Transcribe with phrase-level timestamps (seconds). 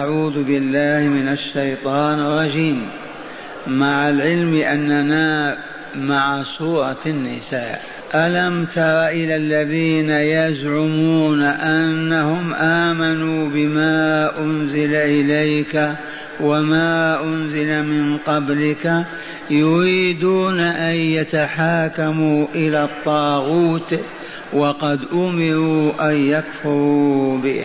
[0.00, 2.86] أعوذ بالله من الشيطان الرجيم.
[3.66, 5.58] مع العلم أننا
[5.96, 7.82] مع سورة النساء.
[8.14, 15.92] ألم تر إلى الذين يزعمون أنهم آمنوا بما أنزل إليك
[16.40, 19.04] وما أنزل من قبلك
[19.50, 24.00] يريدون أن يتحاكموا إلى الطاغوت
[24.52, 27.64] وقد أمروا أن يكفروا به.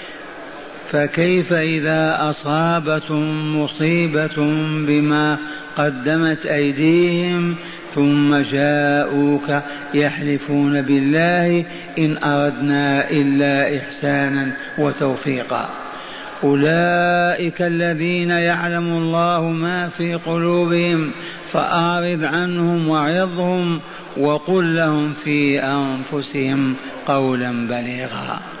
[0.91, 4.35] فكيف إذا أصابتهم مصيبة
[4.87, 5.37] بما
[5.77, 7.55] قدمت أيديهم
[7.89, 9.61] ثم جاءوك
[9.93, 11.65] يحلفون بالله
[11.99, 15.69] إن أردنا إلا إحسانا وتوفيقا.
[16.43, 21.11] أولئك الذين يعلم الله ما في قلوبهم
[21.51, 23.79] فأعرض عنهم وعظهم
[24.17, 26.75] وقل لهم في أنفسهم
[27.07, 28.60] قولا بليغا.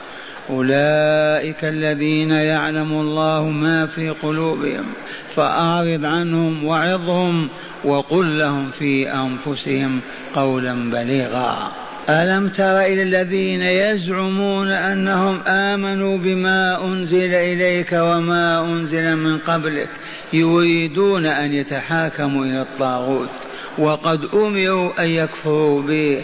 [0.51, 4.85] أولئك الذين يعلم الله ما في قلوبهم
[5.35, 7.49] فأعرض عنهم وعظهم
[7.83, 9.99] وقل لهم في أنفسهم
[10.35, 11.71] قولا بليغا.
[12.09, 19.89] ألم تر إلى الذين يزعمون أنهم آمنوا بما أنزل إليك وما أنزل من قبلك
[20.33, 23.29] يريدون أن يتحاكموا إلى الطاغوت
[23.77, 26.23] وقد أمروا أن يكفروا به.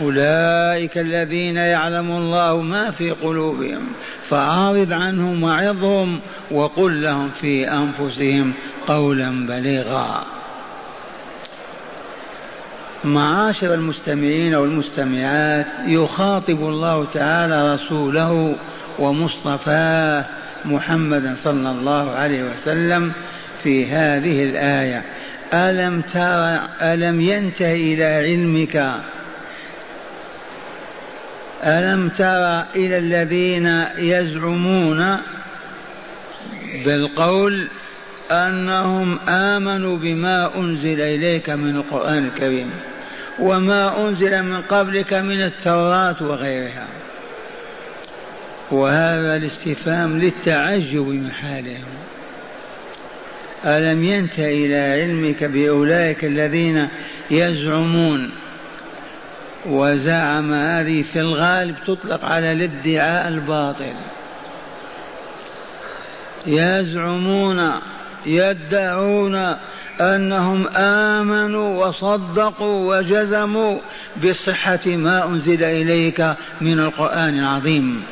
[0.00, 3.86] أولئك الذين يعلم الله ما في قلوبهم
[4.28, 6.20] فأعرض عنهم وعظهم
[6.50, 8.52] وقل لهم في أنفسهم
[8.86, 10.24] قولا بليغا.
[13.04, 18.56] معاشر المستمعين والمستمعات يخاطب الله تعالى رسوله
[18.98, 20.24] ومصطفاه
[20.64, 23.12] محمدا صلى الله عليه وسلم
[23.62, 25.04] في هذه الآية
[25.54, 29.00] ألم ترى ألم ينتهي إلى علمك
[31.64, 35.16] ألم تر إلى الذين يزعمون
[36.84, 37.68] بالقول
[38.30, 42.70] أنهم آمنوا بما أنزل إليك من القرآن الكريم
[43.38, 46.86] وما أنزل من قبلك من التوراة وغيرها.
[48.70, 51.84] وهذا الاستفهام للتعجب من حالهم.
[53.64, 56.88] ألم ينتهي إلى علمك بأولئك الذين
[57.30, 58.30] يزعمون
[59.66, 63.94] وزعم هذه في الغالب تطلق على الادعاء الباطل.
[66.46, 67.72] يزعمون
[68.26, 69.56] يدعون
[70.00, 73.78] أنهم آمنوا وصدقوا وجزموا
[74.24, 78.02] بصحة ما أنزل إليك من القرآن العظيم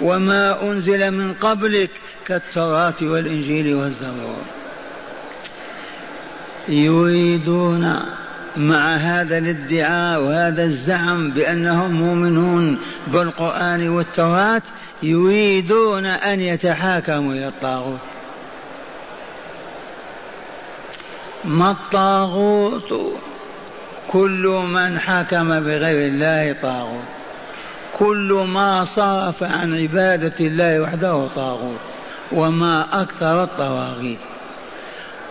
[0.00, 1.90] وما أنزل من قبلك
[2.26, 4.42] كالتوراة والإنجيل والزبور.
[6.68, 8.00] يريدون
[8.56, 14.62] مع هذا الادعاء وهذا الزعم بأنهم مؤمنون بالقرآن والتوراة
[15.02, 17.98] يريدون أن يتحاكموا إلى الطاغوت.
[21.44, 22.94] ما الطاغوت؟
[24.08, 27.04] كل من حكم بغير الله طاغوت.
[27.98, 31.80] كل ما صرف عن عبادة الله وحده طاغوت.
[32.32, 34.31] وما أكثر الطواغيت.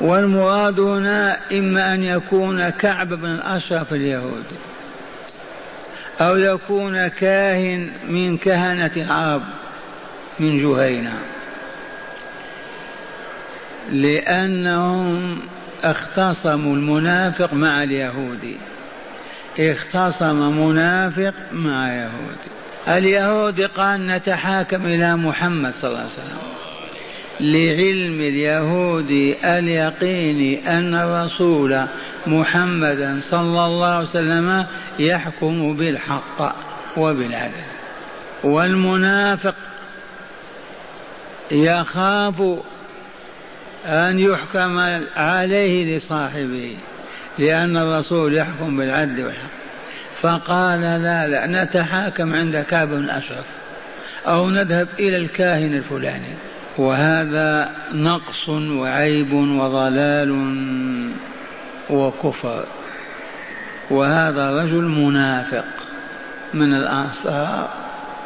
[0.02, 4.56] والمراد هنا إما أن يكون كعب بن الأشرف اليهودي
[6.22, 9.42] أو يكون كاهن من كهنة العرب
[10.40, 11.20] من جهينة.
[13.90, 15.40] لأنهم
[15.84, 18.58] اختصموا المنافق مع اليهودي
[19.60, 22.52] اختصم منافق مع يهودي.
[22.88, 26.38] اليهود قال نتحاكم إلى محمد صلى الله عليه وسلم.
[27.42, 31.86] لعلم اليهود اليقين أن الرسول
[32.28, 34.66] محمدا صلى الله عليه وسلم
[35.00, 36.56] يحكم بالحق
[36.98, 37.64] وبالعدل
[38.44, 39.56] والمنافق
[41.52, 42.42] يخاف
[43.86, 44.78] أن يحكم
[45.16, 46.78] عليه لصاحبه
[47.40, 49.52] لأن الرسول يحكم بالعدل والحق.
[50.22, 53.46] فقال لا لا نتحاكم عند كعب بن أشرف
[54.28, 56.36] أو نذهب إلى الكاهن الفلاني.
[56.78, 60.32] وهذا نقص وعيب وضلال
[61.90, 62.66] وكفر.
[63.92, 65.66] وهذا رجل منافق
[66.54, 67.70] من الأنصار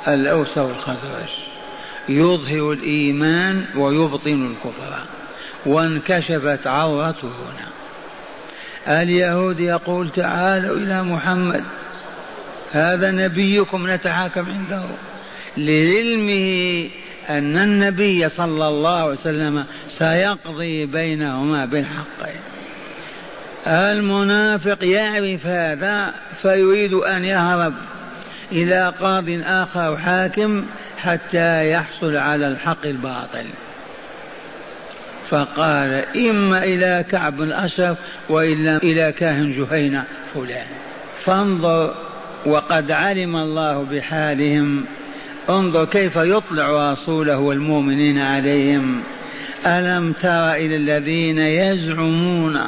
[0.08, 1.30] الأوس والخزرج
[2.10, 5.04] يظهر الإيمان ويبطن الكفر
[5.66, 7.70] وانكشفت عورته هنا.
[9.02, 11.64] اليهود يقول تعالوا إلى محمد
[12.72, 14.84] هذا نبيكم نتحاكم عنده.
[15.58, 16.90] لعلمه
[17.30, 22.30] أن النبي صلى الله عليه وسلم سيقضي بينهما بالحق.
[23.68, 27.74] المنافق يعرف هذا فيريد أن يهرب
[28.51, 30.66] إلى قاض آخر حاكم
[30.98, 33.45] حتى يحصل على الحق الباطل.
[35.30, 37.98] فقال إما إلى كعب الأشرف
[38.30, 40.68] وإلا إلى كاهن جهينة فلان.
[41.25, 41.95] فانظر
[42.45, 44.86] وقد علم الله بحالهم
[45.50, 49.04] انظر كيف يطلع رسوله والمؤمنين عليهم.
[49.66, 52.62] ألم تر إلى الذين يزعمون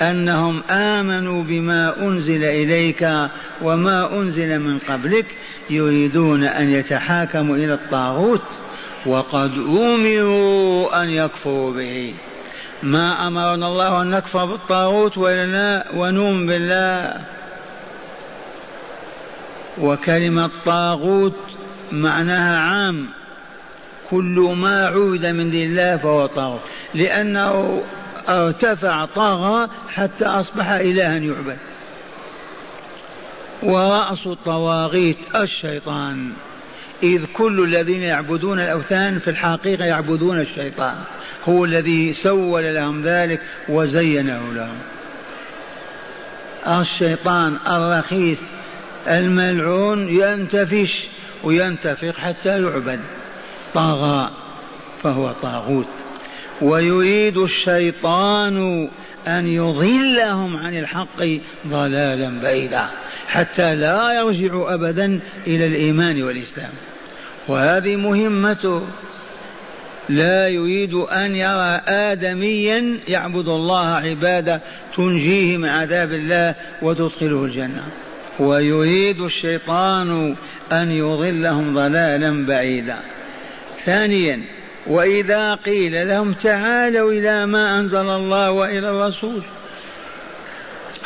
[0.00, 3.08] أنهم آمنوا بما أنزل إليك
[3.62, 5.26] وما أنزل من قبلك
[5.70, 8.42] يريدون أن يتحاكموا إلى الطاغوت
[9.06, 12.14] وقد أمروا أن يكفروا به.
[12.82, 17.14] ما أمرنا الله أن نكفر بالطاغوت ولا ونؤمن بالله.
[19.80, 21.36] وكلمة طاغوت
[21.92, 23.06] معناها عام.
[24.10, 26.60] كل ما عود من الله فهو طاغوت.
[26.94, 27.82] لأنه
[28.28, 31.56] ارتفع طغى حتى أصبح إلها يعبد.
[33.62, 36.32] ورأس الطواغيت الشيطان.
[37.02, 40.94] إذ كل الذين يعبدون الأوثان في الحقيقة يعبدون الشيطان.
[41.48, 44.78] هو الذي سول لهم ذلك وزينه لهم.
[46.66, 48.40] الشيطان الرخيص
[49.08, 51.06] الملعون ينتفش.
[51.44, 53.00] وينتفق حتى يعبد.
[53.74, 54.30] طغى
[55.02, 55.86] فهو طاغوت.
[56.62, 58.88] ويريد الشيطان
[59.28, 61.22] أن يضلهم عن الحق
[61.66, 62.86] ضلالا بعيدا
[63.28, 66.72] حتى لا يرجعوا أبدا إلى الإيمان والإسلام.
[67.48, 68.82] وهذه مهمته
[70.08, 74.60] لا يريد أن يرى آدميا يعبد الله عبادة
[74.96, 77.84] تنجيه من عذاب الله وتدخله الجنة.
[78.40, 80.36] ويريد الشيطان
[80.72, 82.98] أن يضلهم ضلالا بعيدا.
[83.84, 84.42] ثانيا
[84.86, 89.42] وإذا قيل لهم تعالوا إلى ما أنزل الله وإلى الرسول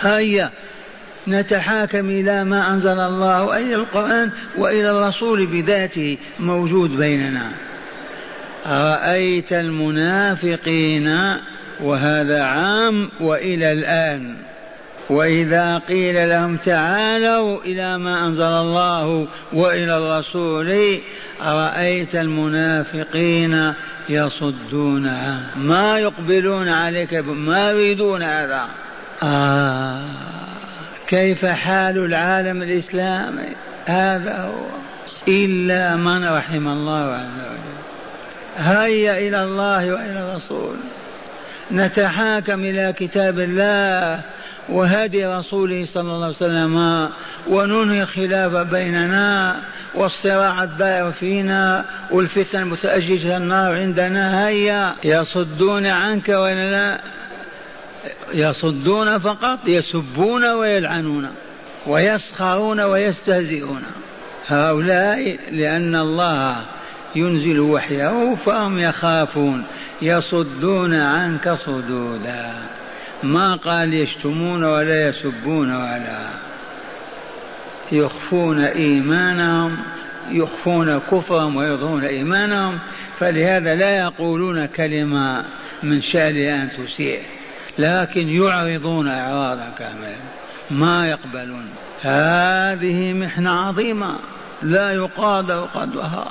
[0.00, 0.50] هيا
[1.28, 7.52] نتحاكم إلى ما أنزل الله وإلى القرآن وإلى الرسول بذاته موجود بيننا.
[8.66, 11.18] رأيت المنافقين؟
[11.80, 14.36] وهذا عام وإلى الآن.
[15.10, 21.00] وإذا قيل لهم تعالوا إلى ما أنزل الله وإلى الرسول
[21.40, 23.74] رأيت المنافقين
[24.08, 28.68] يصدون عنه؟ ما يقبلون عليك ما يريدون هذا؟
[29.22, 30.04] آه
[31.08, 33.48] كيف حال العالم الإسلامي؟
[33.86, 34.66] هذا هو.
[35.28, 37.74] إلا من رحم الله عز وجل.
[38.56, 40.76] هيا إلى الله وإلى الرسول.
[41.72, 44.20] نتحاكم إلى كتاب الله.
[44.68, 47.08] وهدي رسوله صلى الله عليه وسلم
[47.48, 49.60] وننهي الخلاف بيننا
[49.94, 54.94] والصراع الدائر فينا والفتن المتأججة النار عندنا هيا.
[55.04, 57.00] يصدون عنك ولا لا
[58.34, 61.28] يصدون فقط يسبون ويلعنون
[61.86, 63.82] ويسخرون ويستهزئون.
[64.46, 66.56] هؤلاء لأن الله
[67.16, 69.64] ينزل وحيه فهم يخافون
[70.02, 72.54] يصدون عنك صدودا.
[73.24, 76.28] ما قال يشتمون ولا يسبون ولا
[77.92, 79.78] يخفون إيمانهم
[80.30, 82.78] يخفون كفرهم ويظهرون إيمانهم
[83.18, 85.44] فلهذا لا يقولون كلمة
[85.82, 87.20] من شأنها أن تسيء
[87.78, 90.16] لكن يعرضون إعراضا كاملا
[90.70, 91.68] ما يقبلون.
[92.02, 94.18] هذه محنة عظيمة
[94.62, 96.30] لا يقادر قدرها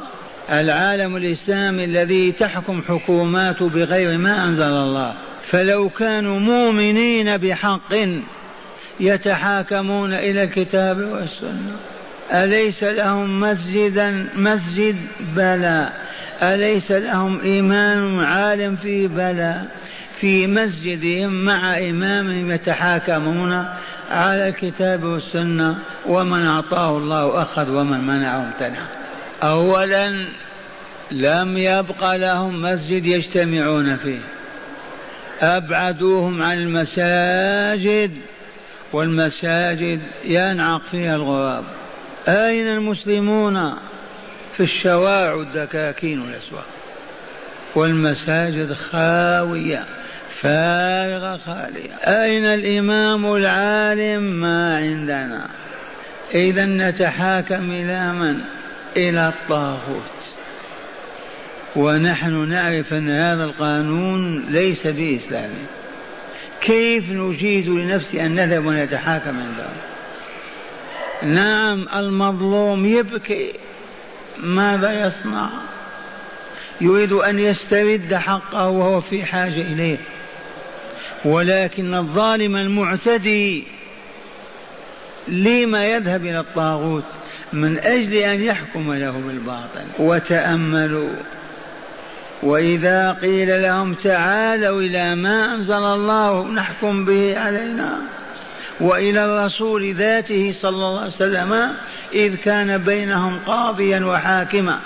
[0.50, 7.94] العالم الإسلامي الذي تحكم حكوماته بغير ما أنزل الله فلو كانوا مؤمنين بحق
[9.00, 11.76] يتحاكمون إلى الكتاب والسنة.
[12.32, 14.96] أليس لهم مسجدا مسجد
[15.36, 15.90] بلى
[16.42, 19.62] أليس لهم إيمان عالم فيه بلى
[20.20, 23.66] في مسجدهم مع إمامهم يتحاكمون
[24.12, 25.78] على الكتاب والسنة.
[26.06, 28.86] ومن أعطاه الله أخذ ومن منعه امتنع.
[29.44, 30.28] أولا
[31.12, 34.22] لم يبق لهم مسجد يجتمعون فيه.
[35.42, 38.12] أبعدوهم عن المساجد
[38.94, 41.64] والمساجد ينعق فيها الغراب
[42.28, 43.74] أين المسلمون
[44.58, 46.66] في الشوارع الدكاكين والأسواق؟
[47.76, 49.86] والمساجد خاوية
[50.42, 51.94] فارغة خالية.
[52.04, 55.50] أين الإمام العالم ما عندنا؟
[56.36, 58.42] إذا نتحاكم إلى من؟
[58.98, 60.23] إلى الطاغوت.
[61.76, 65.66] ونحن نعرف أن هذا القانون ليس بإسلامي
[66.62, 69.70] كيف نجيز لنفسي أن نذهب ونتحاكم عنده
[71.24, 73.54] نعم المظلوم يبكي
[74.38, 75.50] ماذا يصنع؟
[76.82, 79.98] يريد أن يسترد حقه وهو في حاجة إليه.
[81.26, 83.64] ولكن الظالم المعتدي
[85.28, 87.04] لما يذهب إلى الطاغوت؟
[87.54, 89.86] من أجل أن يحكم له بالباطل.
[90.00, 91.14] وتأملوا.
[92.44, 97.98] وإذا قيل لهم تعالوا إلى ما أنزل الله نحكم به علينا
[98.80, 101.74] وإلى الرسول ذاته صلى الله عليه وسلم
[102.14, 104.80] إذ كان بينهم قاضيا وحاكما.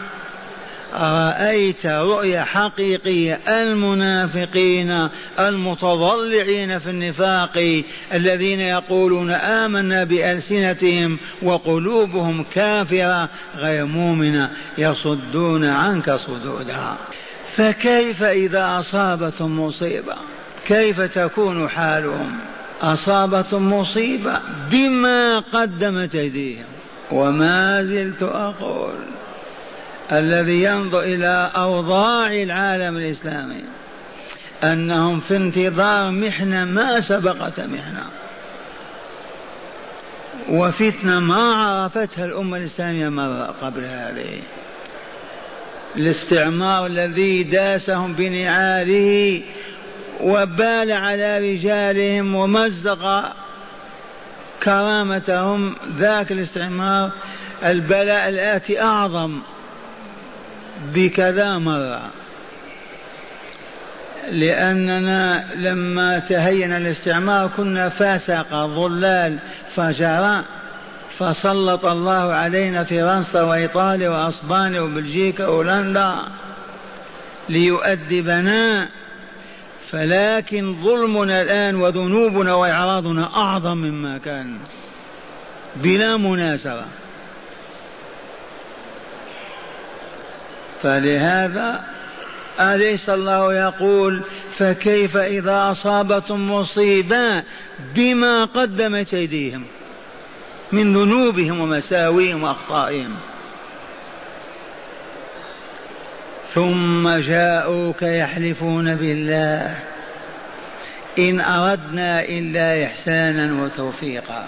[0.94, 5.10] رأيت رؤيا حقيقية المنافقين
[5.40, 7.84] المتضلعين في النفاق
[8.14, 16.98] الذين يقولون آمنا بألسنتهم وقلوبهم كافرة غير مؤمنة يصدون عنك صدودا
[17.58, 20.16] فكيف إذا أصابتهم مصيبة؟
[20.68, 22.38] كيف تكون حالهم؟
[22.82, 26.66] أصابتهم مصيبة بما قدمت أيديهم.
[27.12, 28.96] وما زلت أقول
[30.12, 33.64] الذي ينظر إلى أوضاع العالم الإسلامي
[34.64, 38.04] أنهم في انتظار محنة ما سبقت محنة.
[40.50, 44.42] وفتنة ما عرفتها الأمة الإسلامية مرة قبل هذه.
[45.96, 49.42] الاستعمار الذي داسهم بنعاله
[50.22, 53.34] وبال على رجالهم ومزق
[54.64, 57.12] كرامتهم ذاك الاستعمار
[57.66, 59.42] البلاء الآتي أعظم
[60.94, 62.12] بكذا مرة.
[64.32, 69.40] لأننا لما تهين الاستعمار كنا فاسقة ضلال
[69.76, 70.44] فجراء.
[71.20, 76.16] فسلط الله علينا فرنسا وإيطاليا وأسبانيا وبلجيكا وهولندا
[77.50, 78.90] ليؤدبنا
[79.92, 84.58] فلكن ظلمنا الآن وذنوبنا وإعراضنا أعظم مما كان
[85.76, 86.86] بلا مناسبة.
[90.82, 91.84] فلهذا
[92.60, 94.22] أليس الله يقول
[94.58, 97.44] فكيف إذا أصابتم مصيبة
[97.96, 99.64] بما قدمت أيديهم؟
[100.72, 103.16] من ذنوبهم ومساويهم وأخطائهم.
[106.54, 109.76] ثم جاءوك يحلفون بالله.
[111.20, 114.48] إن أردنا إلا إحسانا وتوفيقا.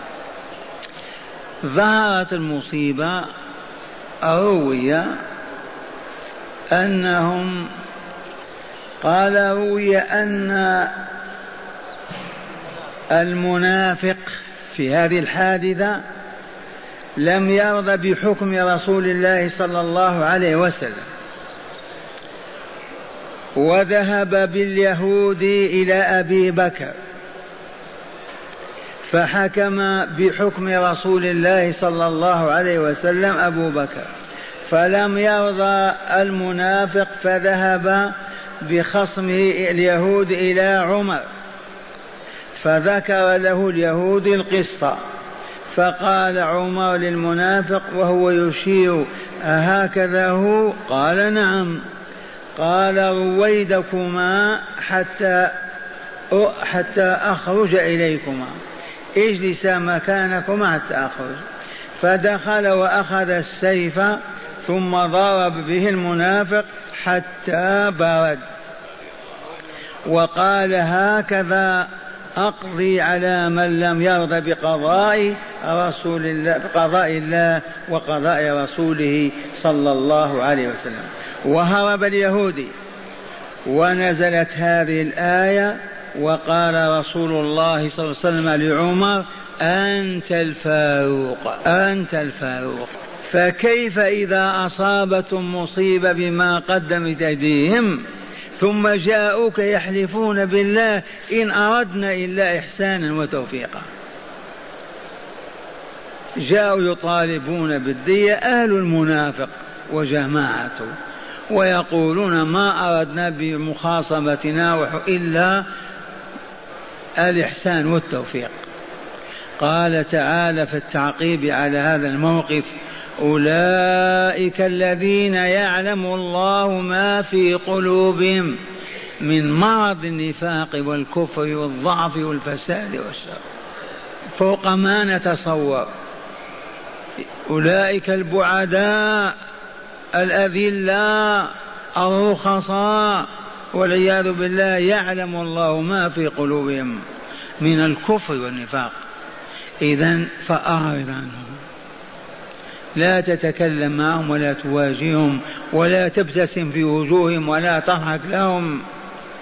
[1.65, 3.25] ظهرت المصيبة
[4.23, 5.03] روي
[6.71, 7.67] أنهم
[9.03, 10.87] قال روي أن
[13.11, 14.17] المنافق
[14.79, 16.01] في هذه الحادثة
[17.17, 21.03] لم يرضى بحكم رسول الله صلى الله عليه وسلم.
[23.55, 26.91] وذهب باليهود إلى أبي بكر
[29.11, 34.05] فحكم بحكم رسول الله صلى الله عليه وسلم أبو بكر.
[34.69, 38.13] فلم يرضى المنافق فذهب
[38.61, 41.21] بخصمه اليهود إلى عمر.
[42.63, 44.97] فذكر له اليهود القصة.
[45.75, 49.05] فقال عمر للمنافق وهو يشير
[49.43, 51.79] أهكذا هو؟ قال نعم.
[52.57, 55.49] قال رويدكما حتى
[56.61, 58.47] حتى أخرج إليكما.
[59.17, 61.35] اجلسا مكانكما حتى أخرج.
[62.01, 63.99] فدخل وأخذ السيف
[64.67, 66.65] ثم ضرب به المنافق
[67.03, 68.39] حتى برد.
[70.05, 71.87] وقال هكذا
[72.37, 80.67] أقضي على من لم يرضى بقضاء رسول الله بقضاء الله وقضاء رسوله صلى الله عليه
[80.67, 81.03] وسلم.
[81.45, 82.67] وهرب اليهودي.
[83.67, 85.77] ونزلت هذه الآية
[86.19, 89.25] وقال رسول الله صلى الله عليه وسلم لعمر
[89.61, 92.89] أنت الفاروق أنت الفاروق.
[93.31, 98.03] فكيف إذا أصابتم مصيبة بما قدمت أيديهم؟
[98.59, 103.81] ثم جاءوك يحلفون بالله إن أردنا إلا إحسانا وتوفيقا.
[106.37, 109.49] جاءوا يطالبون بالدية أهل المنافق
[109.91, 110.85] وجماعته
[111.51, 115.63] ويقولون ما أردنا بمخاصمتنا إلا
[117.17, 118.51] الإحسان والتوفيق.
[119.59, 122.63] قال تعالى في التعقيب على هذا الموقف
[123.21, 128.55] أولئك الذين يعلم الله ما في قلوبهم
[129.21, 133.39] من مرض النفاق والكفر والضعف والفساد والشر.
[134.37, 135.87] فوق ما نتصور.
[137.49, 139.35] أولئك البعداء
[140.15, 141.55] الأذلاء
[141.97, 143.27] الرخصاء
[143.73, 146.99] والعياذ بالله يعلم الله ما في قلوبهم
[147.61, 148.91] من الكفر والنفاق.
[149.81, 151.68] إذا فأعرض عنهم.
[152.95, 155.41] لا تتكلم معهم ولا تواجههم
[155.73, 158.81] ولا تبتسم في وجوههم ولا تضحك لهم.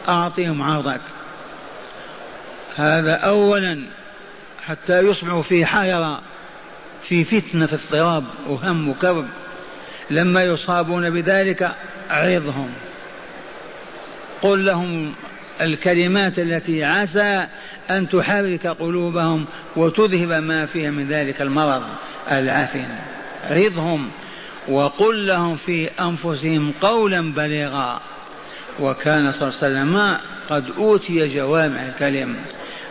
[0.07, 1.01] أعطهم عرضك.
[2.75, 3.83] هذا أولا
[4.59, 6.21] حتى يصبحوا في حيرة
[7.03, 9.25] في فتنة في اضطراب وهم وكرب.
[10.11, 11.71] لما يصابون بذلك
[12.09, 12.69] عظهم
[14.41, 15.13] قل لهم
[15.61, 17.47] الكلمات التي عسى
[17.89, 21.83] أن تحرك قلوبهم وتذهب ما فيها من ذلك المرض
[22.31, 22.87] العفن.
[23.49, 24.09] عظهم
[24.69, 28.01] وقل لهم في أنفسهم قولا بليغا.
[28.79, 30.17] وكان صلى الله عليه وسلم
[30.49, 32.35] قد أوتي جوامع الكلم.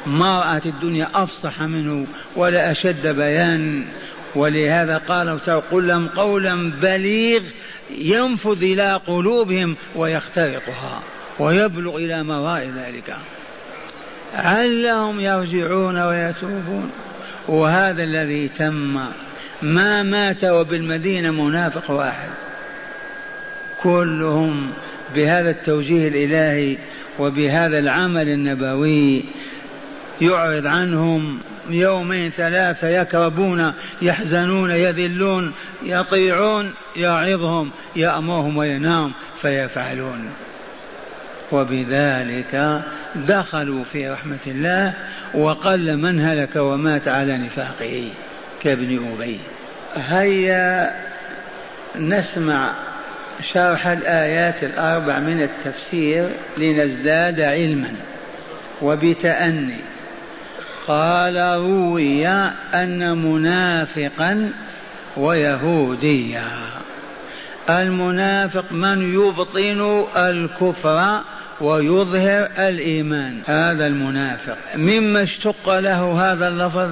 [0.07, 3.85] ما رأت الدنيا أفصح منه ولا أشد بيان.
[4.35, 5.41] ولهذا قال
[5.71, 7.43] قل لهم قولا بليغ
[7.91, 11.03] ينفذ إلى قلوبهم ويخترقها
[11.39, 13.17] ويبلغ إلى مراء ذلك.
[14.35, 16.91] علهم يرجعون ويتوبون.
[17.49, 19.07] وهذا الذي تم
[19.63, 22.31] ما مات وبالمدينة منافق واحد.
[23.83, 24.73] كلهم
[25.15, 26.79] بهذا التوجيه الإلهي
[27.19, 29.25] وبهذا العمل النبوي
[30.21, 31.39] يعرض عنهم
[31.71, 40.31] يومين ثلاثة يكربون يحزنون يذلون يطيعون يعظهم يأمرهم وينام فيفعلون.
[41.53, 42.83] وبذلك
[43.15, 44.95] دخلوا في رحمة الله
[45.35, 48.11] وقل من هلك ومات على نفاقه.
[48.63, 49.41] كابن أبي؟
[49.97, 50.95] هيا
[51.99, 52.75] نسمع
[53.53, 57.93] شرح الآيات الأربع من التفسير لنزداد علما.
[58.83, 59.81] وبتأني
[60.87, 62.29] قال روي
[62.75, 64.53] أن منافقا
[65.17, 66.51] ويهوديا.
[67.71, 71.21] المنافق من يبطن الكفر
[71.61, 74.57] ويظهر الإيمان؟ هذا المنافق.
[74.75, 76.91] مما اشتق له هذا اللفظ؟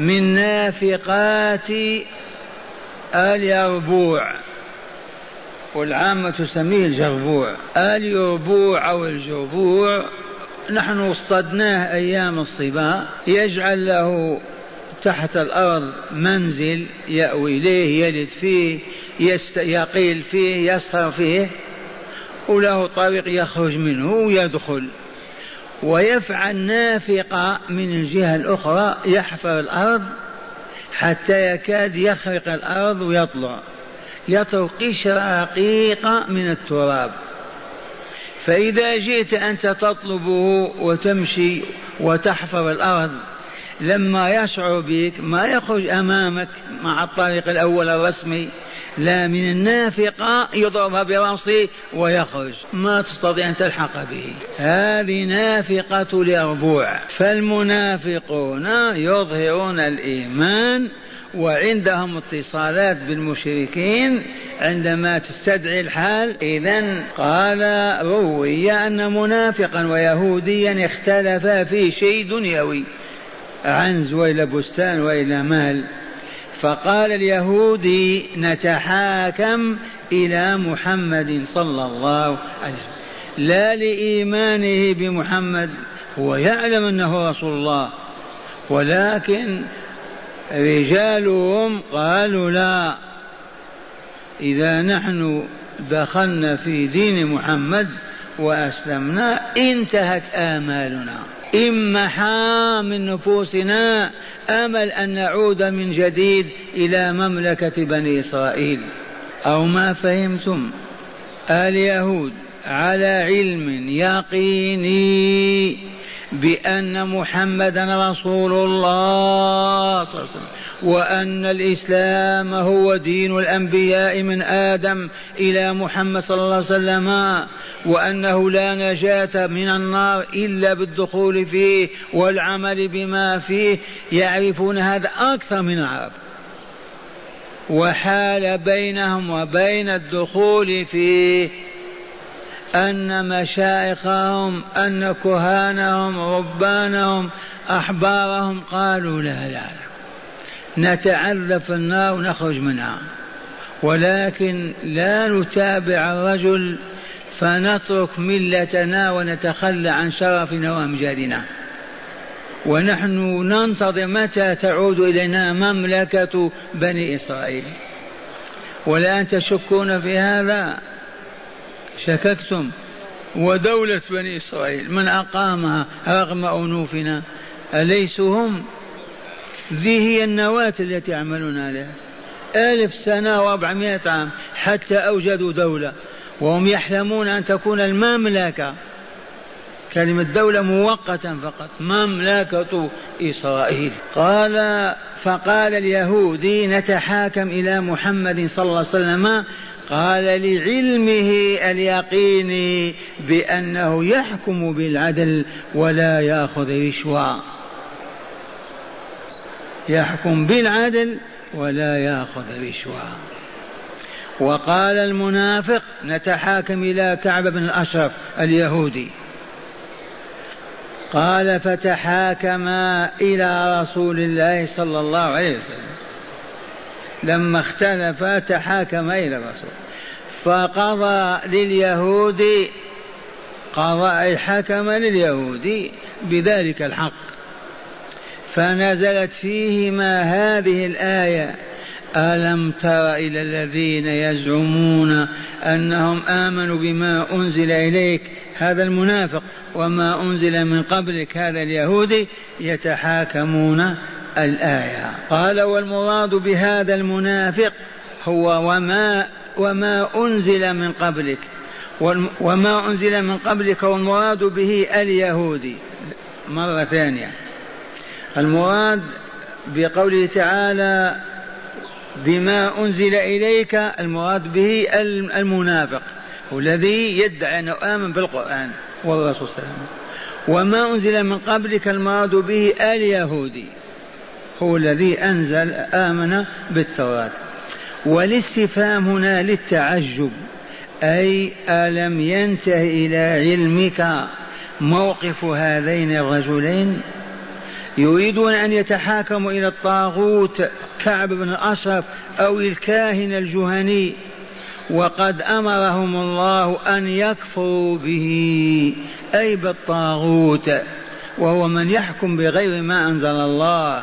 [0.00, 1.70] من نافقات
[3.14, 4.34] اليربوع
[5.74, 7.54] والعامة تسميه الجربوع.
[7.76, 10.08] اليربوع أو الجربوع
[10.70, 14.40] نحن وصدناه أيام الصبا يجعل له
[15.02, 18.78] تحت الأرض منزل يأوي إليه يلد فيه
[19.20, 19.56] يست...
[19.56, 21.50] يقيل فيه يسهر فيه
[22.48, 24.88] وله طريق يخرج منه ويدخل.
[25.82, 30.02] ويفعل نافقة من الجهة الأخرى يحفر الأرض
[30.92, 33.60] حتى يكاد يخرق الأرض ويطلع
[34.28, 37.10] يترك قشرة رقيقة من التراب.
[38.44, 41.62] فإذا جئت أنت تطلبه وتمشي
[42.00, 43.10] وتحفر الأرض
[43.80, 46.48] لما يشعر بك ما يخرج أمامك
[46.82, 48.50] مع الطريق الأول الرسمي
[48.98, 52.54] لا من النافقة يضربها برأسه ويخرج.
[52.72, 54.34] ما تستطيع أن تلحق به.
[54.58, 60.88] هذه نافقة اليربوع فالمنافقون يظهرون الإيمان
[61.34, 64.22] وعندهم اتصالات بالمشركين
[64.60, 66.36] عندما تستدعي الحال.
[66.42, 67.62] إذا قال
[68.06, 72.84] روي أن منافقا ويهوديا اختلفا في شيء دنيوي.
[73.64, 75.84] عنز وإلى بستان وإلى مال.
[76.60, 79.76] فقال اليهودي نتحاكم
[80.12, 83.00] إلى محمد صلى الله عليه وسلم.
[83.38, 85.70] لا لإيمانه بمحمد
[86.18, 87.92] هو يعلم أنه رسول الله
[88.70, 89.62] ولكن
[90.52, 92.96] رجالهم قالوا لا.
[94.40, 95.44] إذا نحن
[95.90, 97.88] دخلنا في دين محمد
[98.38, 101.18] وأسلمنا انتهت آمالنا.
[101.54, 102.06] إما
[102.82, 104.10] من نفوسنا
[104.50, 108.80] أمل أن نعود من جديد إلى مملكة بني إسرائيل.
[109.46, 110.70] أو ما فهمتم؟
[111.50, 112.32] اليهود
[112.64, 115.76] على علم يقيني
[116.32, 120.48] بأن محمدا رسول الله صلى الله عليه وسلم.
[120.82, 125.08] وأن الإسلام هو دين الأنبياء من آدم
[125.38, 127.08] إلى محمد صلى الله عليه وسلم.
[127.86, 133.78] وأنه لا نجاة من النار إلا بالدخول فيه والعمل بما فيه
[134.12, 136.12] يعرفون هذا أكثر من العرب.
[137.70, 141.48] وحال بينهم وبين الدخول فيه
[142.74, 147.30] أن مشايخهم أن كهانهم ربانهم
[147.70, 149.80] أحبارهم قالوا لا لا لا.
[150.78, 152.98] نتعذب في النار ونخرج منها.
[153.82, 156.76] ولكن لا نتابع الرجل
[157.40, 161.44] فنترك ملتنا ونتخلى عن شرفنا وامجادنا
[162.66, 167.64] ونحن ننتظر متى تعود إلينا مملكة بني إسرائيل.
[168.86, 170.78] والآن تشكون في هذا؟
[172.06, 172.70] شككتم.
[173.36, 177.22] ودولة بني إسرائيل من أقامها رغم أنوفنا؟
[177.74, 178.64] أليسوا هم؟
[179.72, 181.94] ذي هي النواة التي يعملون عليها.
[182.56, 185.92] ألف سنة وأربعمائة عام حتى أوجدوا دولة.
[186.40, 188.74] وهم يحلمون أن تكون المملكة
[189.92, 192.90] كلمة دولة مؤقتا فقط مملكة
[193.22, 193.92] إسرائيل.
[194.14, 194.54] قال
[195.22, 199.44] فقال اليهودي نتحاكم إلى محمد صلى الله عليه وسلم.
[199.90, 202.94] قال لعلمه اليقين
[203.28, 207.42] بأنه يحكم بالعدل ولا يأخذ رشوة.
[209.88, 211.16] يحكم بالعدل
[211.54, 213.02] ولا يأخذ رشوة.
[214.40, 219.10] وقال المنافق نتحاكم إلى كعب بن الأشرف اليهودي.
[221.12, 225.90] قال فتحاكما إلى رسول الله صلى الله عليه وسلم.
[227.22, 229.70] لما اختلفا تحاكما إلى الرسول.
[230.44, 232.42] فقضى لليهود
[233.74, 235.90] قضى حكم لليهود
[236.22, 237.12] بذلك الحق.
[238.54, 241.69] فنزلت فيهما هذه الآية.
[242.16, 245.28] ألم تر إلى الذين يزعمون
[245.62, 248.22] أنهم آمنوا بما أنزل إليك؟
[248.56, 249.42] هذا المنافق.
[249.74, 252.28] وما أنزل من قبلك هذا اليهودي.
[252.60, 253.96] يتحاكمون
[254.38, 255.16] الآية.
[255.30, 257.72] قال والمراد بهذا المنافق
[258.24, 261.38] هو وما وما أنزل من قبلك.
[262.40, 265.76] وما أنزل من قبلك والمراد به اليهودي.
[266.48, 267.32] مرة ثانية.
[268.36, 269.02] المراد
[269.66, 271.16] بقوله تعالى
[272.24, 274.86] بما أنزل إليك المراد به
[275.36, 276.02] المنافق
[276.52, 278.70] الذي يدعي أنه آمن بالقرآن.
[279.04, 279.86] والرسول صلى الله عليه وسلم.
[280.48, 283.66] وما أنزل من قبلك المراد به اليهودي
[284.62, 287.30] هو الذي أنزل آمن بالتوراة.
[288.06, 290.30] والاستفهام هنا للتعجب
[291.02, 294.28] أي ألم ينته إلى علمك
[294.80, 297.00] موقف هذين الرجلين؟
[298.00, 300.68] يريدون أن يتحاكموا إلى الطاغوت
[301.04, 302.04] كعب بن الأشرف
[302.38, 304.14] أو الكاهن الجهني.
[304.90, 308.94] وقد أمرهم الله أن يكفروا به
[309.34, 310.70] أي بالطاغوت.
[311.38, 314.02] وهو من يحكم بغير ما أنزل الله.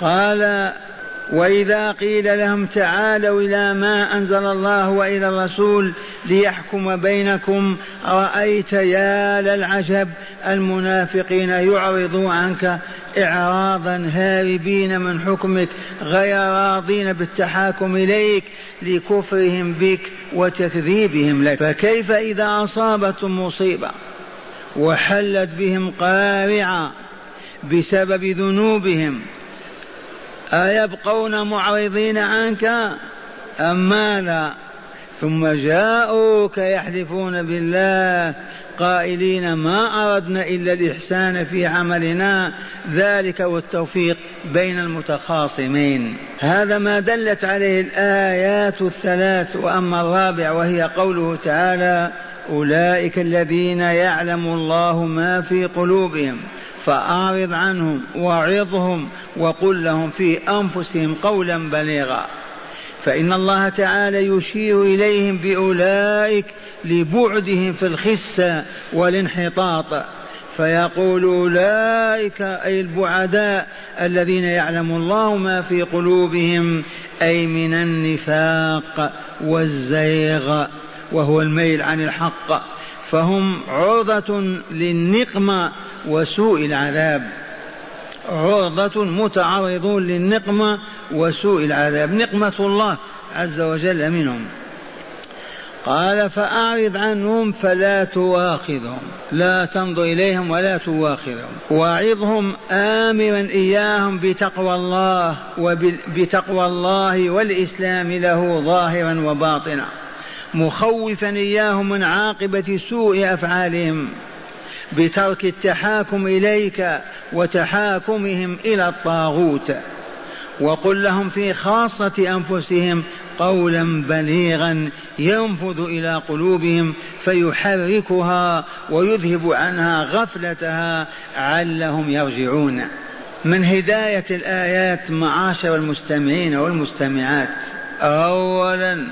[0.00, 0.72] قال
[1.32, 5.92] وإذا قيل لهم تعالوا إلى ما أنزل الله وإلى الرسول
[6.26, 10.08] ليحكم بينكم رأيت يا للعجب
[10.46, 12.78] المنافقين يعرضوا عنك
[13.18, 15.68] إعراضا هاربين من حكمك
[16.02, 18.44] غير راضين بالتحاكم إليك
[18.82, 21.58] لكفرهم بك وتكذيبهم لك.
[21.58, 23.90] فكيف إذا أصابتهم مصيبة
[24.76, 26.92] وحلت بهم قارعة
[27.72, 29.20] بسبب ذنوبهم
[30.54, 32.64] أيبقون معرضين عنك
[33.60, 34.54] أم ماذا؟
[35.20, 38.34] ثم جاءوك يحلفون بالله
[38.78, 42.52] قائلين ما أردنا إلا الإحسان في عملنا
[42.92, 46.16] ذلك والتوفيق بين المتخاصمين.
[46.40, 52.12] هذا ما دلت عليه الآيات الثلاث وأما الرابع وهي قوله تعالى
[52.50, 56.40] أولئك الذين يعلم الله ما في قلوبهم.
[56.84, 62.26] فأعرض عنهم وعظهم وقل لهم في أنفسهم قولا بليغا.
[63.04, 66.46] فإن الله تعالى يشير إليهم بأولئك
[66.84, 70.04] لبعدهم في الخسة والانحطاط.
[70.56, 73.68] فيقول أولئك أي البعداء
[74.00, 76.82] الذين يعلم الله ما في قلوبهم
[77.22, 79.12] أي من النفاق
[79.44, 80.66] والزيغ
[81.12, 82.73] وهو الميل عن الحق.
[83.14, 85.72] فهم عرضة للنقمة
[86.08, 87.22] وسوء العذاب.
[88.28, 90.78] عرضة متعرضون للنقمة
[91.12, 92.12] وسوء العذاب.
[92.12, 92.96] نقمة الله
[93.34, 94.44] عز وجل منهم.
[95.86, 98.98] قال فأعرض عنهم فلا تواخذهم.
[99.32, 101.52] لا تنظر إليهم ولا تواخذهم.
[101.70, 110.03] واعظهم آمرا إياهم بتقوى الله وبتقوى الله والإسلام له ظاهرا وباطنا.
[110.54, 114.08] مخوفا إياهم من عاقبة سوء أفعالهم
[114.92, 117.00] بترك التحاكم إليك
[117.32, 119.76] وتحاكمهم إلى الطاغوت.
[120.60, 123.04] وقل لهم في خاصة أنفسهم
[123.38, 132.84] قولا بليغا ينفذ إلى قلوبهم فيحركها ويذهب عنها غفلتها علهم يرجعون.
[133.44, 137.48] من هداية الآيات معاشر المستمعين والمستمعات
[138.00, 139.06] أولا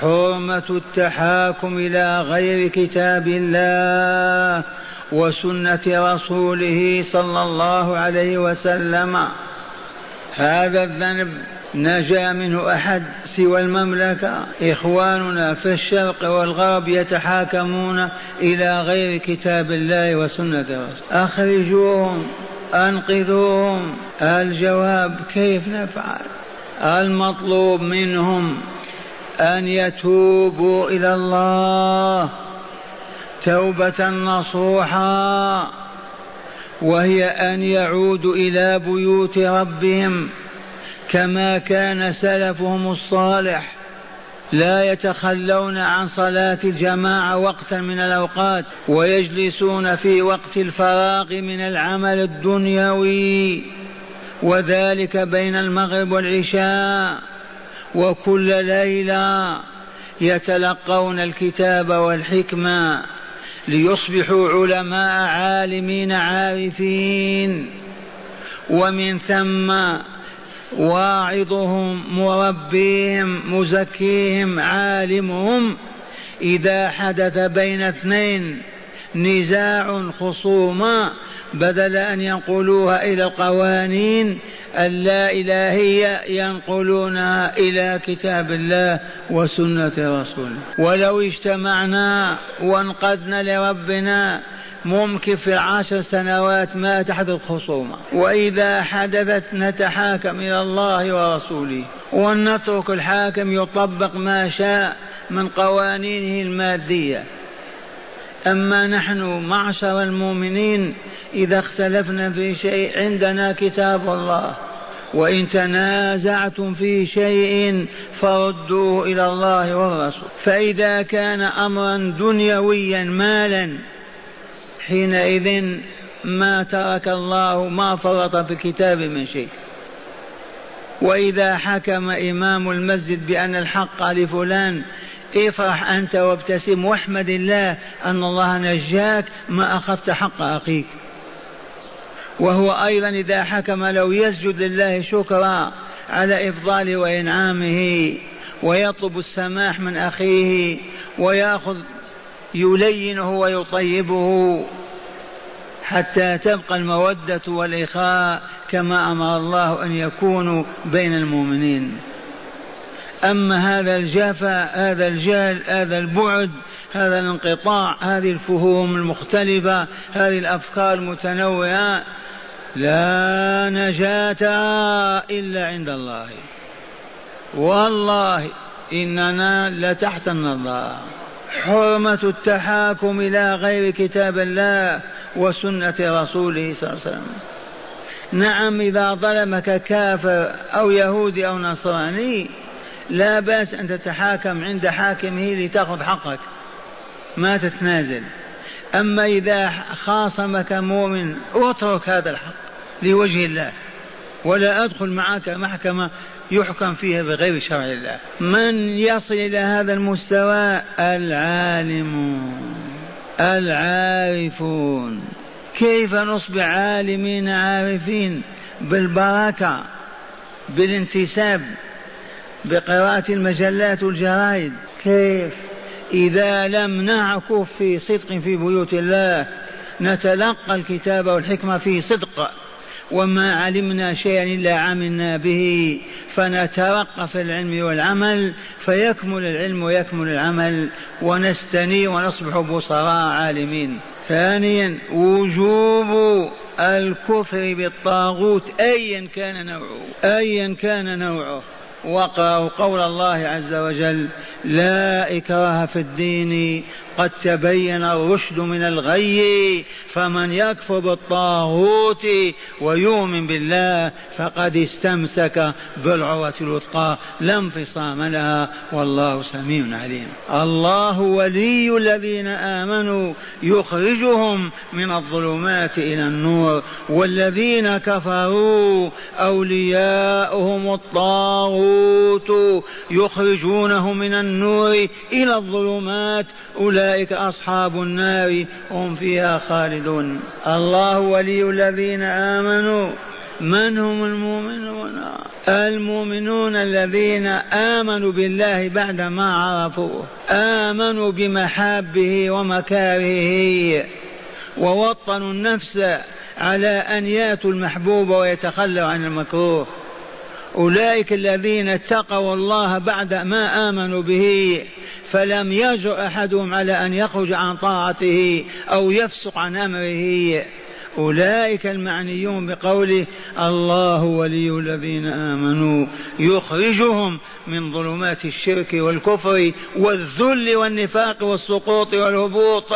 [0.00, 4.64] حرمة التحاكم إلى غير كتاب الله
[5.12, 9.16] وسنة رسوله صلى الله عليه وسلم.
[10.34, 11.28] هذا الذنب
[11.74, 14.46] نجا منه أحد سوى المملكة.
[14.62, 18.08] إخواننا في الشرق والغرب يتحاكمون
[18.40, 21.24] إلى غير كتاب الله وسنة رسوله.
[21.24, 22.26] أخرجوهم
[22.74, 23.96] أنقذوهم.
[24.22, 26.20] الجواب كيف نفعل؟
[26.82, 28.56] المطلوب منهم
[29.40, 32.30] أن يتوبوا إلى الله
[33.44, 35.70] توبة نصوحا
[36.82, 40.28] وهي أن يعودوا إلى بيوت ربهم
[41.10, 43.72] كما كان سلفهم الصالح
[44.52, 53.64] لا يتخلون عن صلاة الجماعة وقتا من الأوقات ويجلسون في وقت الفراغ من العمل الدنيوي
[54.42, 57.35] وذلك بين المغرب والعشاء.
[57.94, 59.60] وكل ليلة
[60.20, 63.02] يتلقون الكتاب والحكمة
[63.68, 67.70] ليصبحوا علماء عالمين عارفين.
[68.70, 69.72] ومن ثم
[70.76, 75.76] واعظهم مربيهم مزكيهم عالمهم
[76.42, 78.62] إذا حدث بين اثنين
[79.16, 81.12] نزاع خصومة
[81.54, 84.38] بدل أن ينقلوها إلى القوانين
[84.78, 89.00] اللا إلهية ينقلونها إلى كتاب الله
[89.30, 94.42] وسنة رسوله ولو اجتمعنا وانقدنا لربنا
[94.86, 101.84] ممكن في عشر سنوات ما تحدث خصومة وإذا حدثت نتحاكم إلى الله ورسوله.
[102.12, 104.96] ونترك الحاكم يطبق ما شاء
[105.30, 107.24] من قوانينه المادية.
[108.46, 110.94] أما نحن معشر المؤمنين
[111.34, 114.56] إذا اختلفنا في شيء عندنا كتاب الله.
[115.14, 117.86] وإن تنازعتم في شيء
[118.20, 120.28] فردوه إلى الله والرسول.
[120.44, 123.78] فإذا كان أمرا دنيويا مالا
[124.86, 125.78] حينئذ
[126.24, 129.48] ما ترك الله ما فرط في الكتاب من شيء.
[131.02, 134.82] وإذا حكم إمام المسجد بأن الحق لفلان
[135.36, 140.86] افرح أنت وابتسم واحمد الله أن الله نجاك ما أخذت حق أخيك؟
[142.40, 145.72] وهو أيضا إذا حكم لو يسجد لله شكرا
[146.10, 148.12] على إفضاله وإنعامه
[148.62, 150.78] ويطلب السماح من أخيه
[151.18, 151.76] ويأخذ
[152.54, 154.64] يلينه ويطيبه
[155.84, 161.98] حتى تبقى المودة والإخاء كما أمر الله أن يكونوا بين المؤمنين.
[163.30, 166.50] أما هذا الجفا هذا الجهل هذا البعد
[166.92, 172.04] هذا الانقطاع هذه الفهوم المختلفة هذه الأفكار المتنوعة
[172.76, 174.46] لا نجاة
[175.30, 176.28] إلا عند الله.
[177.54, 178.48] والله
[178.92, 181.00] إننا لتحت النظارة
[181.62, 185.00] حرمة التحاكم إلى غير كتاب الله
[185.36, 187.26] وسنة رسوله صلى الله عليه وسلم.
[188.32, 192.50] نعم إذا ظلمك كافر أو يهودي أو نصراني
[193.10, 196.40] لا بأس أن تتحاكم عند حاكمه لتأخذ حقك.
[197.36, 198.22] ما تتنازل.
[198.94, 202.54] أما إذا خاصمك مؤمن اترك هذا الحق
[203.02, 203.72] لوجه الله.
[204.44, 206.10] ولا أدخل معك محكمة
[206.50, 208.18] يحكم فيها بغير شرع الله.
[208.40, 212.76] من يصل إلى هذا المستوى؟ العالمون
[213.40, 215.24] العارفون.
[215.78, 218.42] كيف نصبح عالمين عارفين؟
[218.80, 219.84] بالبركة
[220.68, 221.62] بالانتساب.
[222.64, 224.72] بقراءة المجلات والجرائد
[225.04, 225.54] كيف؟
[226.12, 229.48] إذا لم نعكف في صدق في بيوت الله
[230.00, 232.50] نتلقى الكتاب والحكمة في صدق.
[233.10, 240.90] وما علمنا شيئا إلا عملنا به فنترقى في العلم والعمل فيكمل العلم ويكمل العمل
[241.22, 244.00] ونستني ونصبح بصراء عالمين.
[244.28, 251.62] ثانيا وجوب الكفر بالطاغوت ايا كان نوعه ايا كان نوعه.
[252.06, 254.28] وقرأوا قول الله عز وجل
[254.64, 256.84] لا إكراه في الدين
[257.18, 262.26] قد تبين الرشد من الغي فمن يكفر بالطاغوت
[262.80, 265.74] ويؤمن بالله فقد استمسك
[266.04, 267.18] بالعروة الوثقى.
[267.40, 270.28] لا انفصام لها والله سميع عليم.
[270.50, 276.82] الله ولي الذين آمنوا يخرجهم من الظلمات إلى النور.
[277.08, 286.46] والذين كفروا أولياؤهم الطاغوت يخرجونهم من النور إلى الظلمات.
[286.76, 290.40] أولئك أولئك أصحاب النار هم فيها خالدون.
[290.66, 293.10] الله ولي الذين آمنوا.
[293.60, 295.22] من هم المؤمنون؟
[295.68, 300.24] المؤمنون الذين آمنوا بالله بعدما عرفوه.
[300.50, 304.04] آمنوا بمحابه ومكارهه.
[304.78, 306.00] ووطنوا النفس
[306.58, 309.86] على أن ياتوا المحبوب ويتخلوا عن المكروه.
[310.74, 314.80] أولئك الذين اتقوا الله بعد ما آمنوا به
[315.24, 320.62] فلم يجر أحدهم على أن يخرج عن طاعته أو يفسق عن أمره.
[321.18, 323.26] أولئك المعنيون بقوله
[323.58, 326.06] الله ولي الذين آمنوا
[326.38, 332.92] يخرجهم من ظلمات الشرك والكفر والذل والنفاق والسقوط والهبوط.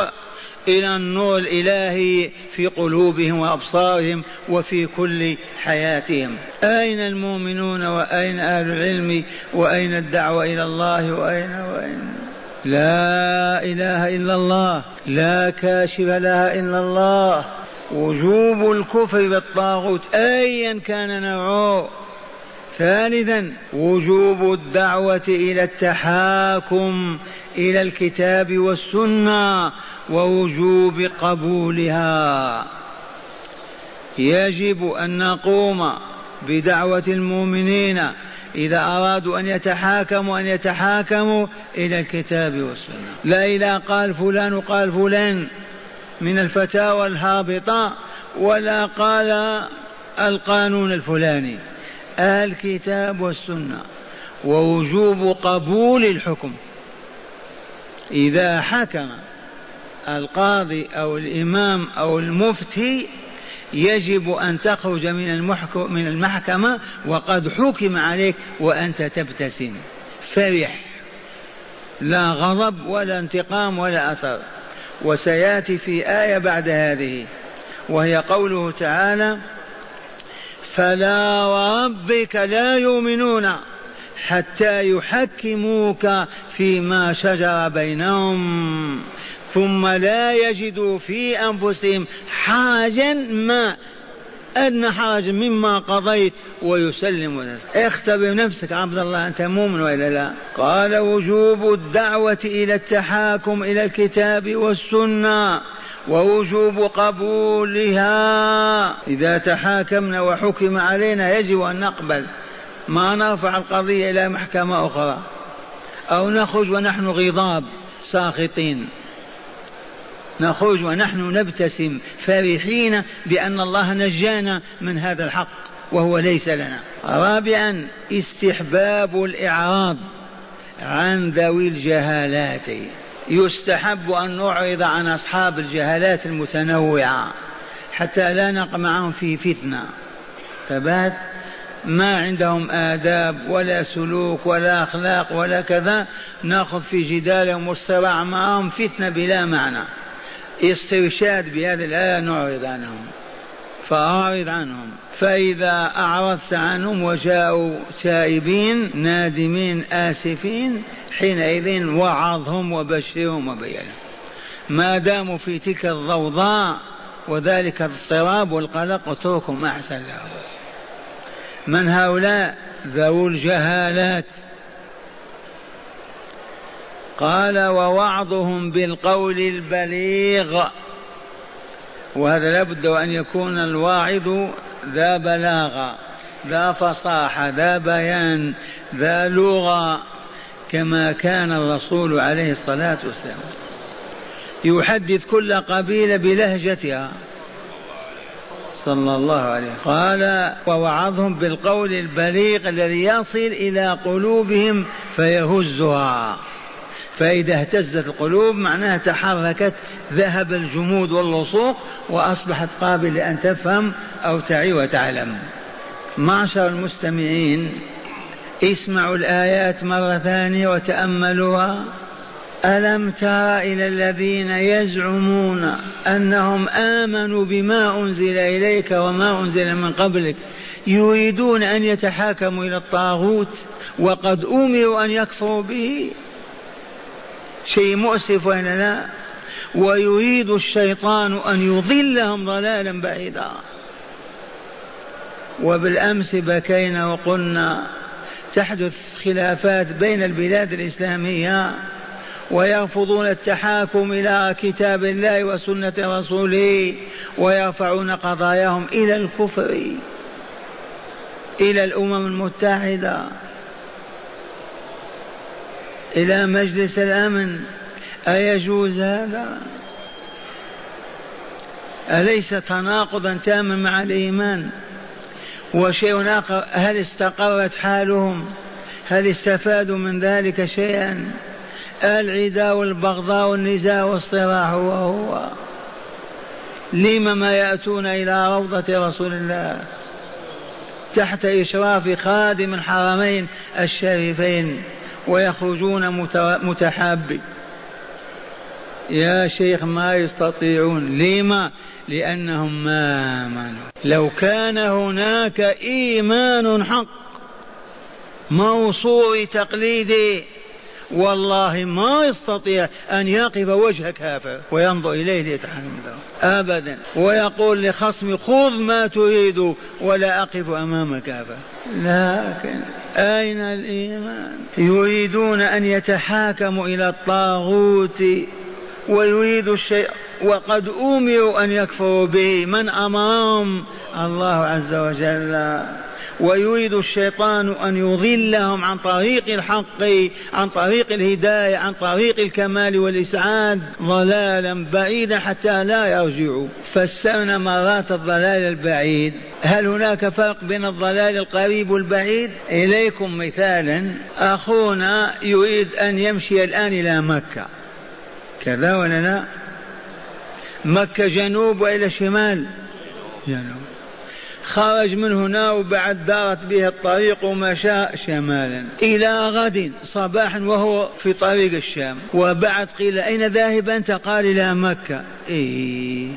[0.78, 6.36] إلى النور الإلهي في قلوبهم وأبصارهم وفي كل حياتهم.
[6.64, 12.14] أين المؤمنون وأين أهل العلم وأين الدعوة إلى الله وأين وأين؟
[12.64, 17.44] لا إله إلا الله لا كاشف لها إلا الله.
[17.92, 21.88] وجوب الكفر بالطاغوت أيا كان نوعه.
[22.78, 27.18] ثالثا وجوب الدعوة إلى التحاكم
[27.58, 29.72] إلى الكتاب والسنة
[30.10, 32.66] ووجوب قبولها.
[34.18, 35.92] يجب أن نقوم
[36.48, 38.00] بدعوة المؤمنين
[38.54, 43.14] إذا أرادوا أن يتحاكموا أن يتحاكموا إلى الكتاب والسنة.
[43.24, 45.46] لا إذا قال فلان قال فلان
[46.20, 47.94] من الفتاوى الهابطة
[48.38, 49.60] ولا قال
[50.18, 51.58] القانون الفلاني.
[52.18, 53.80] الكتاب والسنة
[54.44, 56.52] ووجوب قبول الحكم.
[58.12, 59.10] إذا حكم
[60.08, 63.08] القاضي أو الإمام أو المفتي
[63.72, 65.40] يجب أن تخرج من
[65.74, 69.76] من المحكمة وقد حكم عليك وأنت تبتسم.
[70.34, 70.80] فرح.
[72.00, 74.40] لا غضب ولا انتقام ولا أثر.
[75.02, 77.26] وسيأتي في آية بعد هذه
[77.88, 79.38] وهي قوله تعالى
[80.74, 83.52] فلا وربك لا يؤمنون
[84.26, 86.08] حتى يحكموك
[86.56, 89.00] فيما شجر بينهم.
[89.54, 93.76] ثم لا يجدوا في أنفسهم حرجا ما
[94.56, 100.98] أدنى حرج مما قضيت ويسلم نفسك اختبر نفسك عبد الله أنت مؤمن وإلا لا؟ قال
[100.98, 105.60] وجوب الدعوة إلى التحاكم إلى الكتاب والسنة
[106.08, 108.06] ووجوب قبولها.
[109.06, 112.26] إذا تحاكمنا وحكم علينا يجب أن نقبل.
[112.88, 115.18] ما نرفع القضية إلى محكمة أخرى.
[116.10, 117.64] أو نخرج ونحن غضاب
[118.10, 118.88] ساخطين.
[120.40, 125.48] نخرج ونحن نبتسم فرحين بأن الله نجانا من هذا الحق
[125.92, 126.80] وهو ليس لنا.
[127.04, 129.96] رابعا استحباب الإعراض
[130.82, 132.76] عن ذوي الجهالات.
[133.28, 137.32] يستحب أن نعرض عن أصحاب الجهالات المتنوعة
[137.92, 139.84] حتى لا نقع معهم في فتنة.
[140.68, 141.16] ثبات
[141.84, 146.06] ما عندهم آداب ولا سلوك ولا أخلاق ولا كذا
[146.42, 149.84] نأخذ في جدالهم والصراع معهم فتنة بلا معنى.
[150.62, 153.06] استرشاد بهذه الآية نعرض عنهم.
[153.88, 154.90] فأعرض عنهم.
[155.18, 160.82] فإذا أعرضت عنهم وجاءوا تائبين نادمين آسفين
[161.18, 163.94] حينئذ وعظهم وبشرهم وبينهم
[164.68, 166.80] ما داموا في تلك الضوضاء
[167.28, 170.28] وذلك الاضطراب والقلق اتركهم أحسن لهم.
[171.66, 172.56] من هؤلاء
[172.86, 174.32] ذو الجهالات؟
[177.18, 180.66] قال ووعظهم بالقول البليغ.
[182.16, 184.48] وهذا لابد أن يكون الواعظ
[184.94, 185.98] ذا بلاغة
[186.48, 188.54] ذا فصاحة ذا بيان
[188.94, 190.02] ذا لغة
[190.70, 193.38] كما كان الرسول عليه الصلاة والسلام.
[194.64, 197.12] يحدث كل قبيلة بلهجتها.
[198.84, 199.92] صلى الله عليه وسلم.
[199.92, 204.84] قال ووعظهم بالقول البليغ الذي يصل إلى قلوبهم
[205.16, 206.36] فيهزها.
[207.18, 209.72] فإذا اهتزت القلوب معناها تحركت
[210.12, 211.76] ذهب الجمود واللصوق
[212.08, 213.92] وأصبحت قابلة أن تفهم
[214.24, 215.38] أو تعي وتعلم.
[216.18, 217.80] معشر المستمعين
[218.64, 221.84] اسمعوا الآيات مرة ثانية وتأملوها.
[222.64, 230.36] ألم تر إلى الذين يزعمون أنهم آمنوا بما أنزل إليك وما أنزل من قبلك
[230.86, 233.58] يريدون أن يتحاكموا إلى الطاغوت
[233.98, 236.10] وقد أمروا أن يكفروا به.
[237.74, 239.04] شيء مؤسف وإن لا؟
[239.74, 243.50] ويريد الشيطان أن يضلهم ضلالا بعيدا.
[245.62, 247.86] وبالأمس بكينا وقلنا
[248.54, 248.94] تحدث
[249.24, 251.74] خلافات بين البلاد الإسلامية
[252.50, 256.94] ويرفضون التحاكم إلى كتاب الله وسنة رسوله
[257.38, 259.80] ويرفعون قضاياهم إلى الكفر
[261.60, 263.24] إلى الأمم المتحدة
[266.16, 267.60] إلى مجلس الأمن.
[268.28, 269.60] أيجوز هذا؟
[272.10, 274.70] أليس تناقضا تاما مع الإيمان؟
[275.74, 278.44] وشيء آخر هل استقرت حالهم؟
[279.08, 281.32] هل استفادوا من ذلك شيئا؟
[282.04, 285.50] العداء والبغضاء والنزاع والصراع هو هو.
[286.92, 289.80] لم ما يأتون إلى روضة رسول الله
[291.16, 293.48] تحت إشراف خادم الحرمين
[293.78, 294.82] الشريفين
[295.28, 296.10] ويخرجون
[296.62, 297.40] متحابي
[299.10, 301.18] يا شيخ ما يستطيعون.
[301.18, 301.70] لما؟
[302.08, 307.06] لأنهم ما آمنوا لو كان هناك إيمان حق
[308.50, 310.44] موصول تقليدي
[311.10, 314.60] والله ما يستطيع أن يقف وجه كافر.
[314.70, 316.14] وينظر إليه ليتحكم له.
[316.60, 316.98] أبدا.
[317.16, 321.56] ويقول لخصم خذ ما تريد ولا أقف أمام كافر
[321.96, 322.80] لكن
[323.16, 328.22] أين الإيمان؟ يريدون أن يتحاكموا إلى الطاغوت
[329.08, 330.10] ويريد الشيء
[330.42, 332.66] وقد أمروا أن يكفروا به.
[332.66, 333.84] من أمرهم؟
[334.20, 335.80] الله عز وجل.
[336.40, 340.02] ويريد الشيطان أن يضلهم عن طريق الحق
[340.52, 346.68] عن طريق الهداية عن طريق الكمال والإسعاد ضلالا بعيدا حتى لا يرجعوا.
[346.92, 349.34] فسرنا مرات الضلال البعيد.
[349.62, 354.12] هل هناك فرق بين الضلال القريب والبعيد؟ إليكم مثالا.
[354.38, 357.66] أخونا يريد أن يمشي الآن إلى مكة.
[358.64, 359.44] كذا ولا لا؟
[360.84, 362.66] مكة جنوب وإلى شمال؟
[363.48, 363.89] جنوب.
[364.70, 368.84] خرج من هنا وبعد دارت به الطريق ومشى شمالا.
[369.02, 372.18] إلى غد صباحا وهو في طريق الشام.
[372.34, 375.22] وبعد قيل أين ذاهب أنت؟ قال إلى مكة.
[375.48, 376.28] إيه.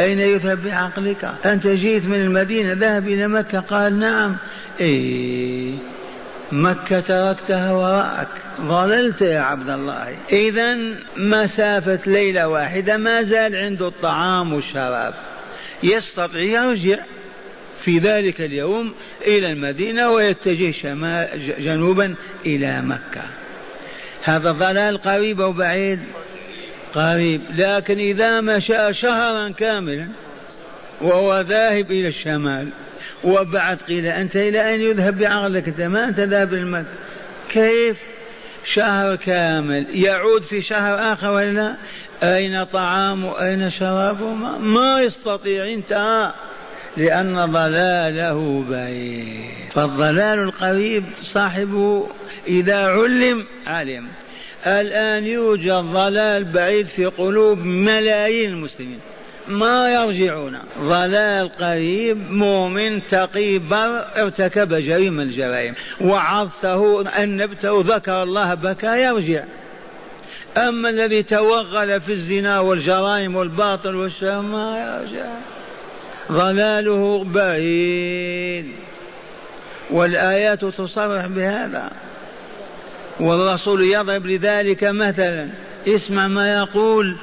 [0.00, 3.60] أين يذهب بعقلك؟ أنت جئت من المدينة ذهب إلى مكة.
[3.60, 4.36] قال نعم.
[4.80, 5.74] إيه.
[6.52, 8.28] مكة تركتها وراءك.
[8.60, 10.16] ضللت يا عبد الله.
[10.32, 10.78] إذا
[11.16, 15.14] مسافة ليلة واحدة ما زال عنده الطعام والشراب
[15.82, 16.98] يستطيع يرجع.
[17.84, 18.94] في ذلك اليوم
[19.26, 22.14] إلى المدينة ويتجه شمال جنوبا
[22.46, 23.22] إلى مكة.
[24.22, 26.00] هذا ضلال قريب أو بعيد؟
[26.94, 27.42] قريب.
[27.56, 30.08] لكن إذا مشى شهرا كاملا
[31.00, 32.68] وهو ذاهب إلى الشمال
[33.24, 36.86] وبعد قيل أنت إلى أين يذهب بعقلك؟ أنت ما أنت ذاهب المكة.
[37.48, 37.96] كيف؟
[38.74, 39.86] شهر كامل.
[39.90, 41.74] يعود في شهر آخر ولا؟
[42.22, 45.68] أين طعامه أين شرابه ما, ما يستطيع.
[45.68, 46.32] انتهى.
[46.96, 49.72] لأن ضلاله بعيد.
[49.74, 52.06] فالضلال القريب صاحبه
[52.46, 54.08] إذا علم علم
[54.66, 58.98] الآن يوجد ضلال بعيد في قلوب ملايين المسلمين.
[59.48, 60.58] ما يرجعون.
[60.80, 65.74] ضلال قريب مؤمن تقي بر ارتكب جريمة الجرائم.
[66.00, 69.44] وعظته أنبته ذكر الله بكى يرجع.
[70.56, 75.26] أما الذي توغل في الزنا والجرائم والباطل والشر ما يرجع.
[76.32, 78.66] ضلاله بعيد.
[79.90, 81.90] والآيات تصرح بهذا.
[83.20, 85.48] والرسول يضرب لذلك مثلا.
[85.86, 87.16] اسمع ما يقول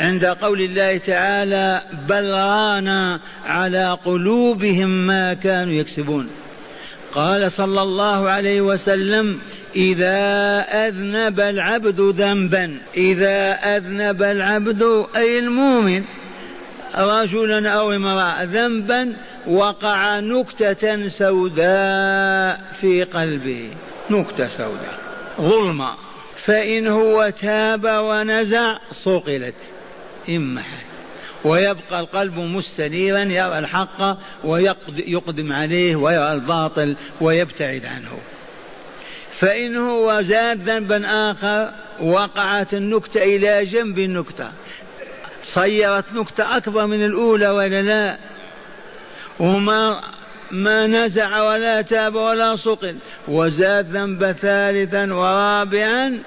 [0.00, 6.28] عند قول الله تعالى بل رانا على قلوبهم ما كانوا يكسبون
[7.14, 9.38] قال صلى الله عليه وسلم
[9.76, 16.04] إذا أذنب العبد ذنبا إذا أذنب العبد أي المؤمن
[16.96, 19.16] رجلا أو امرأة ذنبا
[19.46, 23.70] وقع نكتة سوداء في قلبه.
[24.10, 24.98] نكتة سوداء.
[25.40, 25.94] ظلمة.
[26.36, 29.54] فإن هو تاب ونزع صقلت.
[30.28, 30.62] إما
[31.44, 38.18] ويبقى القلب مستنيرا يرى الحق ويقدم عليه ويرى الباطل ويبتعد عنه.
[39.32, 44.52] فإن هو زاد ذنبا آخر وقعت النكتة إلى جنب النكتة.
[45.54, 48.18] صيرت نكتة أكبر من الأولى ولا لا؟
[49.40, 50.00] وما
[50.50, 52.96] ما نزع ولا تاب ولا صقل
[53.28, 56.18] وزاد ذنب ثالثا ورابعا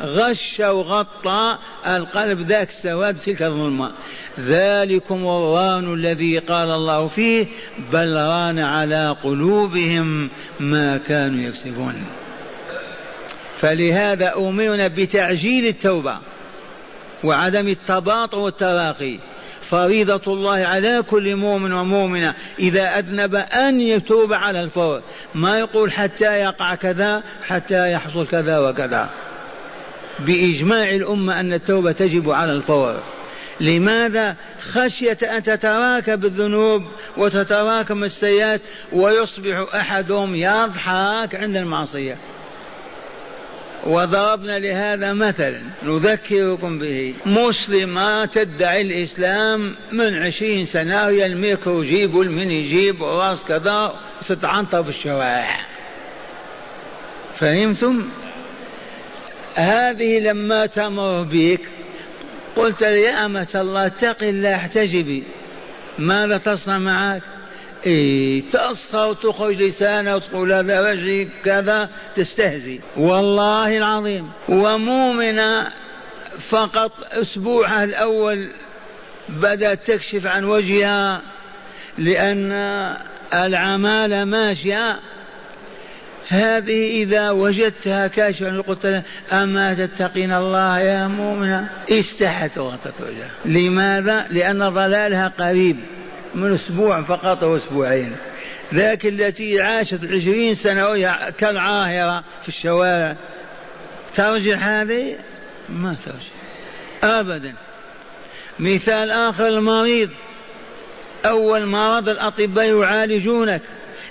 [0.00, 3.92] غش وغطى القلب ذاك السواد تلك الظلمة.
[4.40, 7.46] ذلكم الران الذي قال الله فيه
[7.92, 10.30] بل ران على قلوبهم
[10.60, 12.04] ما كانوا يكسبون.
[13.60, 16.18] فلهذا أمرنا بتعجيل التوبة.
[17.24, 19.18] وعدم التباطؤ والتراخي.
[19.62, 25.02] فريضة الله على كل مؤمن ومؤمنة إذا أذنب أن يتوب على الفور.
[25.34, 29.10] ما يقول حتى يقع كذا حتى يحصل كذا وكذا.
[30.18, 33.02] بإجماع الأمة أن التوبة تجب على الفور.
[33.60, 34.36] لماذا
[34.72, 36.82] خشية أن تتراكم الذنوب
[37.16, 38.60] وتتراكم السيئات
[38.92, 42.16] ويصبح أحدهم يضحك عند المعصية؟
[43.84, 47.14] وضربنا لهذا مثلا نذكركم به.
[47.26, 55.66] مسلمة تدعي الإسلام من عشرين سنة الميكرو جيب والميني جيب وراس كذا وتتعنطر في الشوارع.
[57.34, 58.08] فهمتم؟
[59.54, 61.60] هذه لما تمر بك
[62.56, 65.24] قلت يا أمة الله اتق الله احتجبي.
[65.98, 67.22] ماذا تصنع معك؟
[67.86, 72.80] إيه تصفى وتخرج لسانه وتقول هذا وجهي كذا تستهزي.
[72.96, 74.30] والله العظيم.
[74.48, 75.68] ومؤمنة
[76.38, 78.50] فقط أسبوعها الأول
[79.28, 81.22] بدأت تكشف عن وجهها
[81.98, 82.52] لأن
[83.34, 85.00] العمالة ماشية.
[86.28, 89.02] هذه إذا وجدتها كاشفة قلت لها
[89.32, 93.30] أما تتقين الله يا مؤمنة؟ استحت وغطت وجهها.
[93.44, 95.76] لماذا؟ لأن ضلالها قريب.
[96.36, 98.16] من أسبوع فقط أو أسبوعين.
[98.74, 103.16] ذاك التي عاشت عشرين سنة وهي كالعاهرة في الشوارع.
[104.14, 105.16] ترجع هذه؟
[105.68, 107.20] ما ترجع.
[107.20, 107.54] أبدا.
[108.58, 110.10] مثال آخر المريض.
[111.26, 113.62] أول مرض الأطباء يعالجونك.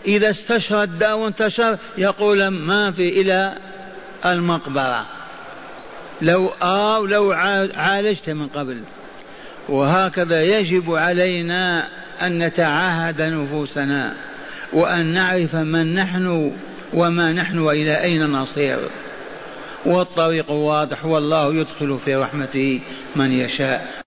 [0.08, 3.58] إذا استشرى الداء وانتشر يقول ما في إلى
[4.26, 5.06] المقبرة.
[6.22, 7.32] لو آه لو
[7.76, 8.82] عالجت من قبل.
[9.70, 11.88] وهكذا يجب علينا
[12.22, 14.14] أن نتعاهد نفوسنا
[14.74, 16.52] وأن نعرف من نحن
[16.94, 18.90] وما نحن وإلى أين نصير.
[19.86, 22.82] والطريق واضح والله يدخل في رحمته
[23.16, 24.02] من يشاء.